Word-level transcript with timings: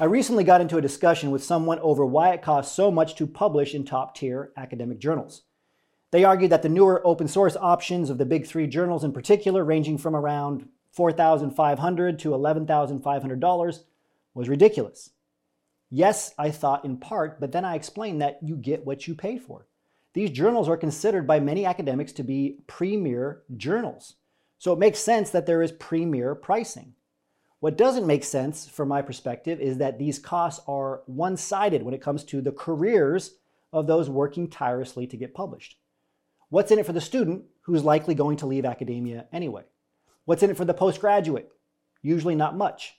I 0.00 0.04
recently 0.04 0.44
got 0.44 0.60
into 0.60 0.76
a 0.76 0.82
discussion 0.82 1.32
with 1.32 1.42
someone 1.42 1.80
over 1.80 2.06
why 2.06 2.32
it 2.32 2.40
costs 2.40 2.72
so 2.72 2.88
much 2.88 3.16
to 3.16 3.26
publish 3.26 3.74
in 3.74 3.84
top 3.84 4.14
tier 4.14 4.52
academic 4.56 5.00
journals. 5.00 5.42
They 6.12 6.22
argued 6.22 6.52
that 6.52 6.62
the 6.62 6.68
newer 6.68 7.04
open 7.04 7.26
source 7.26 7.56
options 7.56 8.08
of 8.08 8.16
the 8.16 8.24
big 8.24 8.46
three 8.46 8.68
journals 8.68 9.02
in 9.02 9.12
particular, 9.12 9.64
ranging 9.64 9.98
from 9.98 10.14
around 10.14 10.68
4,500 10.92 12.16
to 12.20 12.28
$11,500, 12.28 13.78
was 14.34 14.48
ridiculous. 14.48 15.10
Yes, 15.90 16.32
I 16.38 16.52
thought 16.52 16.84
in 16.84 16.98
part, 16.98 17.40
but 17.40 17.50
then 17.50 17.64
I 17.64 17.74
explained 17.74 18.22
that 18.22 18.38
you 18.40 18.54
get 18.54 18.86
what 18.86 19.08
you 19.08 19.16
pay 19.16 19.36
for. 19.36 19.66
These 20.12 20.30
journals 20.30 20.68
are 20.68 20.76
considered 20.76 21.26
by 21.26 21.40
many 21.40 21.66
academics 21.66 22.12
to 22.12 22.22
be 22.22 22.60
premier 22.68 23.42
journals. 23.56 24.14
So 24.58 24.72
it 24.72 24.78
makes 24.78 25.00
sense 25.00 25.30
that 25.30 25.46
there 25.46 25.60
is 25.60 25.72
premier 25.72 26.36
pricing. 26.36 26.94
What 27.60 27.76
doesn't 27.76 28.06
make 28.06 28.22
sense 28.22 28.68
from 28.68 28.88
my 28.88 29.02
perspective 29.02 29.60
is 29.60 29.78
that 29.78 29.98
these 29.98 30.18
costs 30.18 30.62
are 30.68 31.02
one 31.06 31.36
sided 31.36 31.82
when 31.82 31.94
it 31.94 32.02
comes 32.02 32.22
to 32.24 32.40
the 32.40 32.52
careers 32.52 33.34
of 33.72 33.86
those 33.86 34.08
working 34.08 34.48
tirelessly 34.48 35.06
to 35.08 35.16
get 35.16 35.34
published. 35.34 35.76
What's 36.50 36.70
in 36.70 36.78
it 36.78 36.86
for 36.86 36.92
the 36.92 37.00
student 37.00 37.44
who's 37.62 37.82
likely 37.82 38.14
going 38.14 38.36
to 38.38 38.46
leave 38.46 38.64
academia 38.64 39.26
anyway? 39.32 39.64
What's 40.24 40.42
in 40.42 40.50
it 40.50 40.56
for 40.56 40.64
the 40.64 40.72
postgraduate? 40.72 41.50
Usually 42.00 42.36
not 42.36 42.56
much. 42.56 42.94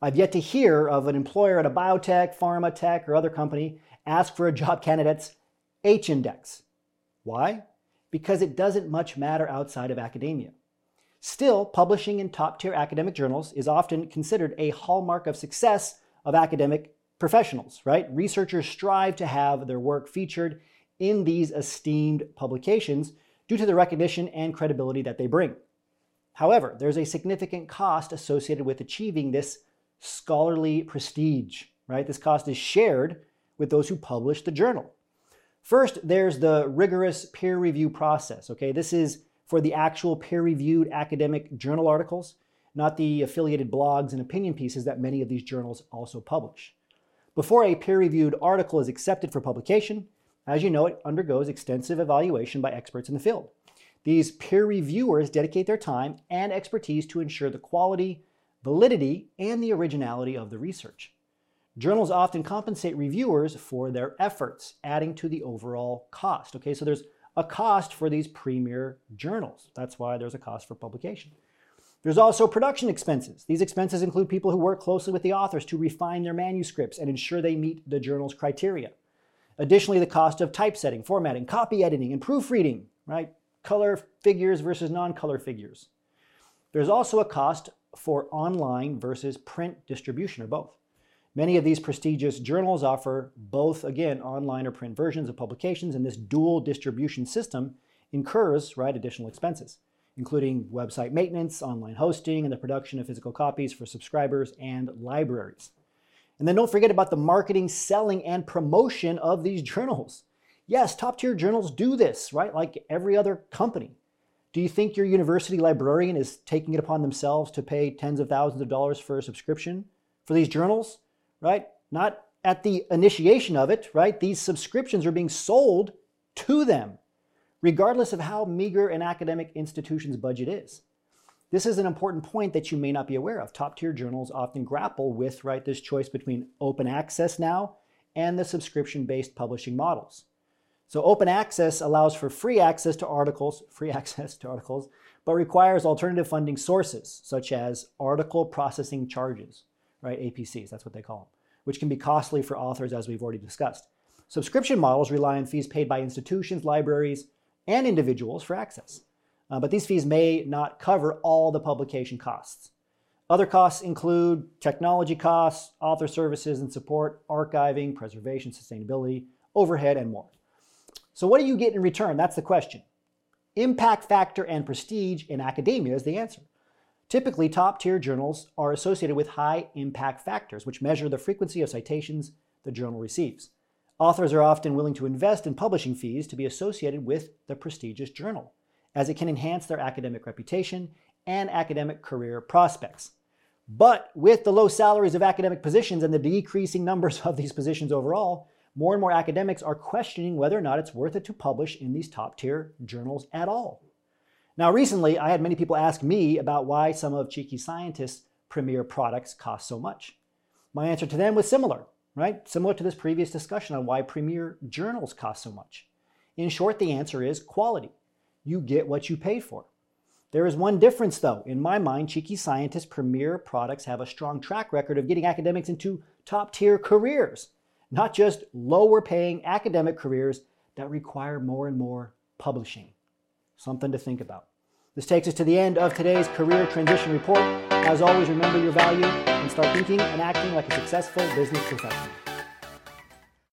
I've 0.00 0.16
yet 0.16 0.32
to 0.32 0.40
hear 0.40 0.88
of 0.88 1.08
an 1.08 1.16
employer 1.16 1.58
at 1.58 1.66
a 1.66 1.70
biotech, 1.70 2.38
pharma 2.38 2.74
tech, 2.74 3.08
or 3.08 3.16
other 3.16 3.30
company 3.30 3.80
ask 4.06 4.36
for 4.36 4.46
a 4.46 4.52
job 4.52 4.82
candidate's 4.82 5.34
H 5.82 6.08
index. 6.08 6.62
Why? 7.24 7.64
Because 8.10 8.42
it 8.42 8.56
doesn't 8.56 8.88
much 8.88 9.16
matter 9.16 9.48
outside 9.48 9.90
of 9.90 9.98
academia. 9.98 10.52
Still, 11.26 11.64
publishing 11.64 12.20
in 12.20 12.28
top 12.28 12.60
tier 12.60 12.74
academic 12.74 13.14
journals 13.14 13.54
is 13.54 13.66
often 13.66 14.08
considered 14.08 14.54
a 14.58 14.68
hallmark 14.68 15.26
of 15.26 15.38
success 15.38 15.98
of 16.22 16.34
academic 16.34 16.94
professionals, 17.18 17.80
right? 17.86 18.06
Researchers 18.10 18.68
strive 18.68 19.16
to 19.16 19.26
have 19.26 19.66
their 19.66 19.80
work 19.80 20.06
featured 20.06 20.60
in 20.98 21.24
these 21.24 21.50
esteemed 21.50 22.24
publications 22.36 23.14
due 23.48 23.56
to 23.56 23.64
the 23.64 23.74
recognition 23.74 24.28
and 24.28 24.52
credibility 24.52 25.00
that 25.00 25.16
they 25.16 25.26
bring. 25.26 25.56
However, 26.34 26.76
there's 26.78 26.98
a 26.98 27.06
significant 27.06 27.70
cost 27.70 28.12
associated 28.12 28.66
with 28.66 28.82
achieving 28.82 29.30
this 29.30 29.60
scholarly 30.00 30.82
prestige, 30.82 31.62
right? 31.88 32.06
This 32.06 32.18
cost 32.18 32.48
is 32.48 32.58
shared 32.58 33.22
with 33.56 33.70
those 33.70 33.88
who 33.88 33.96
publish 33.96 34.42
the 34.42 34.52
journal. 34.52 34.92
First, 35.62 36.00
there's 36.06 36.40
the 36.40 36.68
rigorous 36.68 37.24
peer 37.32 37.56
review 37.56 37.88
process, 37.88 38.50
okay? 38.50 38.72
This 38.72 38.92
is 38.92 39.22
for 39.54 39.60
the 39.60 39.72
actual 39.72 40.16
peer 40.16 40.42
reviewed 40.42 40.88
academic 40.90 41.56
journal 41.56 41.86
articles, 41.86 42.34
not 42.74 42.96
the 42.96 43.22
affiliated 43.22 43.70
blogs 43.70 44.10
and 44.10 44.20
opinion 44.20 44.52
pieces 44.52 44.84
that 44.84 44.98
many 44.98 45.22
of 45.22 45.28
these 45.28 45.44
journals 45.44 45.84
also 45.92 46.20
publish. 46.20 46.74
Before 47.36 47.62
a 47.62 47.76
peer 47.76 47.96
reviewed 47.96 48.34
article 48.42 48.80
is 48.80 48.88
accepted 48.88 49.30
for 49.30 49.40
publication, 49.40 50.08
as 50.44 50.64
you 50.64 50.70
know, 50.70 50.86
it 50.86 51.00
undergoes 51.04 51.48
extensive 51.48 52.00
evaluation 52.00 52.60
by 52.60 52.72
experts 52.72 53.08
in 53.08 53.14
the 53.14 53.20
field. 53.20 53.48
These 54.02 54.32
peer 54.32 54.66
reviewers 54.66 55.30
dedicate 55.30 55.68
their 55.68 55.76
time 55.76 56.16
and 56.28 56.52
expertise 56.52 57.06
to 57.06 57.20
ensure 57.20 57.48
the 57.48 57.58
quality, 57.58 58.24
validity, 58.64 59.28
and 59.38 59.62
the 59.62 59.72
originality 59.72 60.36
of 60.36 60.50
the 60.50 60.58
research. 60.58 61.14
Journals 61.78 62.10
often 62.10 62.42
compensate 62.42 62.96
reviewers 62.96 63.54
for 63.54 63.92
their 63.92 64.16
efforts, 64.18 64.74
adding 64.82 65.14
to 65.14 65.28
the 65.28 65.44
overall 65.44 66.08
cost. 66.10 66.56
Okay, 66.56 66.74
so 66.74 66.84
there's 66.84 67.04
a 67.36 67.44
cost 67.44 67.92
for 67.92 68.08
these 68.08 68.28
premier 68.28 68.98
journals. 69.16 69.70
That's 69.74 69.98
why 69.98 70.18
there's 70.18 70.34
a 70.34 70.38
cost 70.38 70.68
for 70.68 70.74
publication. 70.74 71.32
There's 72.02 72.18
also 72.18 72.46
production 72.46 72.88
expenses. 72.88 73.44
These 73.44 73.62
expenses 73.62 74.02
include 74.02 74.28
people 74.28 74.50
who 74.50 74.58
work 74.58 74.80
closely 74.80 75.12
with 75.12 75.22
the 75.22 75.32
authors 75.32 75.64
to 75.66 75.78
refine 75.78 76.22
their 76.22 76.34
manuscripts 76.34 76.98
and 76.98 77.08
ensure 77.08 77.40
they 77.40 77.56
meet 77.56 77.88
the 77.88 77.98
journal's 77.98 78.34
criteria. 78.34 78.90
Additionally, 79.58 79.98
the 79.98 80.06
cost 80.06 80.40
of 80.40 80.52
typesetting, 80.52 81.02
formatting, 81.02 81.46
copy 81.46 81.82
editing, 81.82 82.12
and 82.12 82.20
proofreading, 82.20 82.86
right? 83.06 83.32
Color 83.62 84.00
figures 84.20 84.60
versus 84.60 84.90
non-color 84.90 85.38
figures. 85.38 85.88
There's 86.72 86.88
also 86.88 87.20
a 87.20 87.24
cost 87.24 87.70
for 87.96 88.26
online 88.32 89.00
versus 89.00 89.36
print 89.38 89.78
distribution, 89.86 90.42
or 90.42 90.46
both. 90.48 90.76
Many 91.36 91.56
of 91.56 91.64
these 91.64 91.80
prestigious 91.80 92.38
journals 92.38 92.84
offer 92.84 93.32
both, 93.36 93.82
again, 93.82 94.22
online 94.22 94.68
or 94.68 94.70
print 94.70 94.96
versions 94.96 95.28
of 95.28 95.36
publications, 95.36 95.96
and 95.96 96.06
this 96.06 96.16
dual 96.16 96.60
distribution 96.60 97.26
system 97.26 97.74
incurs 98.12 98.76
right, 98.76 98.94
additional 98.94 99.28
expenses, 99.28 99.78
including 100.16 100.66
website 100.72 101.10
maintenance, 101.10 101.60
online 101.60 101.96
hosting, 101.96 102.44
and 102.44 102.52
the 102.52 102.56
production 102.56 103.00
of 103.00 103.08
physical 103.08 103.32
copies 103.32 103.72
for 103.72 103.84
subscribers 103.84 104.52
and 104.60 104.90
libraries. 105.00 105.70
And 106.38 106.46
then 106.46 106.54
don't 106.54 106.70
forget 106.70 106.92
about 106.92 107.10
the 107.10 107.16
marketing, 107.16 107.68
selling, 107.68 108.24
and 108.24 108.46
promotion 108.46 109.18
of 109.18 109.42
these 109.42 109.62
journals. 109.62 110.22
Yes, 110.68 110.94
top 110.94 111.18
tier 111.18 111.34
journals 111.34 111.72
do 111.72 111.96
this, 111.96 112.32
right? 112.32 112.54
Like 112.54 112.84
every 112.88 113.16
other 113.16 113.42
company. 113.50 113.96
Do 114.52 114.60
you 114.60 114.68
think 114.68 114.96
your 114.96 115.06
university 115.06 115.58
librarian 115.58 116.16
is 116.16 116.36
taking 116.46 116.74
it 116.74 116.80
upon 116.80 117.02
themselves 117.02 117.50
to 117.52 117.62
pay 117.62 117.90
tens 117.90 118.20
of 118.20 118.28
thousands 118.28 118.62
of 118.62 118.68
dollars 118.68 119.00
for 119.00 119.18
a 119.18 119.22
subscription 119.22 119.86
for 120.24 120.34
these 120.34 120.48
journals, 120.48 120.98
right? 121.44 121.68
Not 121.90 122.22
at 122.42 122.62
the 122.62 122.84
initiation 122.90 123.56
of 123.56 123.70
it, 123.70 123.90
right? 123.92 124.18
These 124.18 124.40
subscriptions 124.40 125.04
are 125.04 125.12
being 125.12 125.28
sold 125.28 125.92
to 126.36 126.64
them, 126.64 126.98
regardless 127.62 128.12
of 128.12 128.20
how 128.20 128.46
meager 128.46 128.88
an 128.88 129.02
academic 129.02 129.52
institution's 129.54 130.16
budget 130.16 130.48
is. 130.48 130.82
This 131.50 131.66
is 131.66 131.78
an 131.78 131.86
important 131.86 132.24
point 132.24 132.52
that 132.54 132.72
you 132.72 132.78
may 132.78 132.90
not 132.90 133.06
be 133.06 133.14
aware 133.14 133.40
of. 133.40 133.52
Top 133.52 133.76
tier 133.76 133.92
journals 133.92 134.30
often 134.30 134.64
grapple 134.64 135.12
with 135.12 135.44
right 135.44 135.64
this 135.64 135.80
choice 135.80 136.08
between 136.08 136.48
open 136.60 136.88
access 136.88 137.38
now 137.38 137.76
and 138.16 138.38
the 138.38 138.44
subscription 138.44 139.04
based 139.04 139.34
publishing 139.34 139.76
models. 139.76 140.24
So 140.88 141.02
open 141.02 141.28
access 141.28 141.80
allows 141.80 142.14
for 142.14 142.30
free 142.30 142.58
access 142.58 142.96
to 142.96 143.06
articles, 143.06 143.62
free 143.70 143.90
access 143.90 144.36
to 144.38 144.48
articles, 144.48 144.88
but 145.24 145.34
requires 145.34 145.84
alternative 145.86 146.28
funding 146.28 146.56
sources 146.56 147.20
such 147.22 147.52
as 147.52 147.88
article 148.00 148.44
processing 148.46 149.08
charges, 149.08 149.64
right? 150.04 150.20
APCs, 150.20 150.70
that's 150.70 150.84
what 150.84 150.92
they 150.92 151.02
call 151.02 151.18
them, 151.18 151.26
which 151.64 151.80
can 151.80 151.88
be 151.88 151.96
costly 151.96 152.42
for 152.42 152.56
authors 152.56 152.92
as 152.92 153.08
we've 153.08 153.22
already 153.22 153.38
discussed. 153.38 153.88
Subscription 154.28 154.78
models 154.78 155.10
rely 155.10 155.36
on 155.36 155.46
fees 155.46 155.66
paid 155.66 155.88
by 155.88 156.00
institutions, 156.00 156.64
libraries, 156.64 157.26
and 157.66 157.86
individuals 157.86 158.42
for 158.42 158.54
access 158.54 159.00
uh, 159.50 159.60
but 159.60 159.70
these 159.70 159.86
fees 159.86 160.06
may 160.06 160.44
not 160.46 160.78
cover 160.78 161.14
all 161.22 161.52
the 161.52 161.60
publication 161.60 162.18
costs. 162.18 162.70
Other 163.30 163.46
costs 163.46 163.82
include 163.82 164.48
technology 164.60 165.14
costs, 165.14 165.72
author 165.80 166.08
services 166.08 166.60
and 166.60 166.72
support, 166.72 167.26
archiving, 167.28 167.94
preservation, 167.94 168.52
sustainability, 168.52 169.26
overhead, 169.54 169.96
and 169.96 170.10
more. 170.10 170.28
So, 171.14 171.26
what 171.26 171.40
do 171.40 171.46
you 171.46 171.56
get 171.56 171.74
in 171.74 171.82
return? 171.82 172.16
That's 172.16 172.36
the 172.36 172.42
question. 172.42 172.82
Impact 173.56 174.04
factor 174.04 174.44
and 174.44 174.66
prestige 174.66 175.24
in 175.28 175.40
academia 175.40 175.94
is 175.94 176.02
the 176.02 176.18
answer. 176.18 176.42
Typically, 177.14 177.48
top 177.48 177.78
tier 177.78 178.00
journals 178.00 178.48
are 178.58 178.72
associated 178.72 179.14
with 179.14 179.28
high 179.28 179.68
impact 179.76 180.20
factors, 180.20 180.66
which 180.66 180.82
measure 180.82 181.08
the 181.08 181.16
frequency 181.16 181.62
of 181.62 181.68
citations 181.68 182.32
the 182.64 182.72
journal 182.72 182.98
receives. 182.98 183.50
Authors 184.00 184.32
are 184.32 184.42
often 184.42 184.74
willing 184.74 184.94
to 184.94 185.06
invest 185.06 185.46
in 185.46 185.54
publishing 185.54 185.94
fees 185.94 186.26
to 186.26 186.34
be 186.34 186.44
associated 186.44 187.06
with 187.06 187.28
the 187.46 187.54
prestigious 187.54 188.10
journal 188.10 188.52
as 188.96 189.08
it 189.08 189.14
can 189.14 189.28
enhance 189.28 189.66
their 189.66 189.78
academic 189.78 190.26
reputation 190.26 190.90
and 191.24 191.48
academic 191.50 192.02
career 192.02 192.40
prospects. 192.40 193.12
But 193.68 194.10
with 194.16 194.42
the 194.42 194.52
low 194.52 194.66
salaries 194.66 195.14
of 195.14 195.22
academic 195.22 195.62
positions 195.62 196.02
and 196.02 196.12
the 196.12 196.18
decreasing 196.18 196.84
numbers 196.84 197.20
of 197.24 197.36
these 197.36 197.52
positions 197.52 197.92
overall, 197.92 198.48
more 198.74 198.92
and 198.92 199.00
more 199.00 199.12
academics 199.12 199.62
are 199.62 199.76
questioning 199.76 200.34
whether 200.34 200.58
or 200.58 200.62
not 200.62 200.80
it's 200.80 200.96
worth 200.96 201.14
it 201.14 201.24
to 201.26 201.32
publish 201.32 201.80
in 201.80 201.92
these 201.92 202.08
top 202.08 202.36
tier 202.36 202.74
journals 202.84 203.28
at 203.32 203.48
all. 203.48 203.84
Now, 204.56 204.70
recently, 204.70 205.18
I 205.18 205.30
had 205.30 205.42
many 205.42 205.56
people 205.56 205.74
ask 205.74 206.02
me 206.02 206.38
about 206.38 206.66
why 206.66 206.92
some 206.92 207.12
of 207.12 207.28
Cheeky 207.28 207.58
Scientist's 207.58 208.22
premier 208.48 208.84
products 208.84 209.34
cost 209.34 209.66
so 209.66 209.80
much. 209.80 210.16
My 210.72 210.86
answer 210.86 211.06
to 211.06 211.16
them 211.16 211.34
was 211.34 211.48
similar, 211.48 211.86
right? 212.14 212.48
Similar 212.48 212.74
to 212.74 212.84
this 212.84 212.94
previous 212.94 213.32
discussion 213.32 213.74
on 213.74 213.84
why 213.84 214.02
premier 214.02 214.58
journals 214.68 215.12
cost 215.12 215.42
so 215.42 215.50
much. 215.50 215.88
In 216.36 216.48
short, 216.48 216.78
the 216.78 216.92
answer 216.92 217.22
is 217.22 217.42
quality 217.42 217.90
you 218.44 218.60
get 218.60 218.86
what 218.86 219.10
you 219.10 219.16
pay 219.16 219.40
for. 219.40 219.64
There 220.30 220.46
is 220.46 220.56
one 220.56 220.78
difference, 220.78 221.18
though. 221.18 221.42
In 221.46 221.60
my 221.60 221.78
mind, 221.78 222.08
Cheeky 222.08 222.36
Scientist 222.36 222.90
premier 222.90 223.38
products 223.38 223.84
have 223.86 224.00
a 224.00 224.06
strong 224.06 224.40
track 224.40 224.72
record 224.72 224.98
of 224.98 225.08
getting 225.08 225.26
academics 225.26 225.68
into 225.68 226.02
top 226.24 226.52
tier 226.52 226.78
careers, 226.78 227.48
not 227.90 228.14
just 228.14 228.44
lower 228.52 229.00
paying 229.00 229.44
academic 229.44 229.96
careers 229.96 230.42
that 230.74 230.90
require 230.90 231.40
more 231.40 231.66
and 231.66 231.78
more 231.78 232.14
publishing. 232.38 232.93
Something 233.56 233.92
to 233.92 233.98
think 233.98 234.20
about. 234.20 234.46
This 234.94 235.06
takes 235.06 235.26
us 235.26 235.34
to 235.34 235.44
the 235.44 235.58
end 235.58 235.78
of 235.78 235.94
today's 235.94 236.28
Career 236.28 236.66
Transition 236.66 237.12
Report. 237.12 237.40
As 237.70 238.02
always, 238.02 238.28
remember 238.28 238.58
your 238.62 238.72
value 238.72 239.04
and 239.04 239.50
start 239.50 239.74
thinking 239.76 240.00
and 240.00 240.20
acting 240.20 240.54
like 240.54 240.68
a 240.72 240.74
successful 240.74 241.26
business 241.34 241.62
professional. 241.68 242.23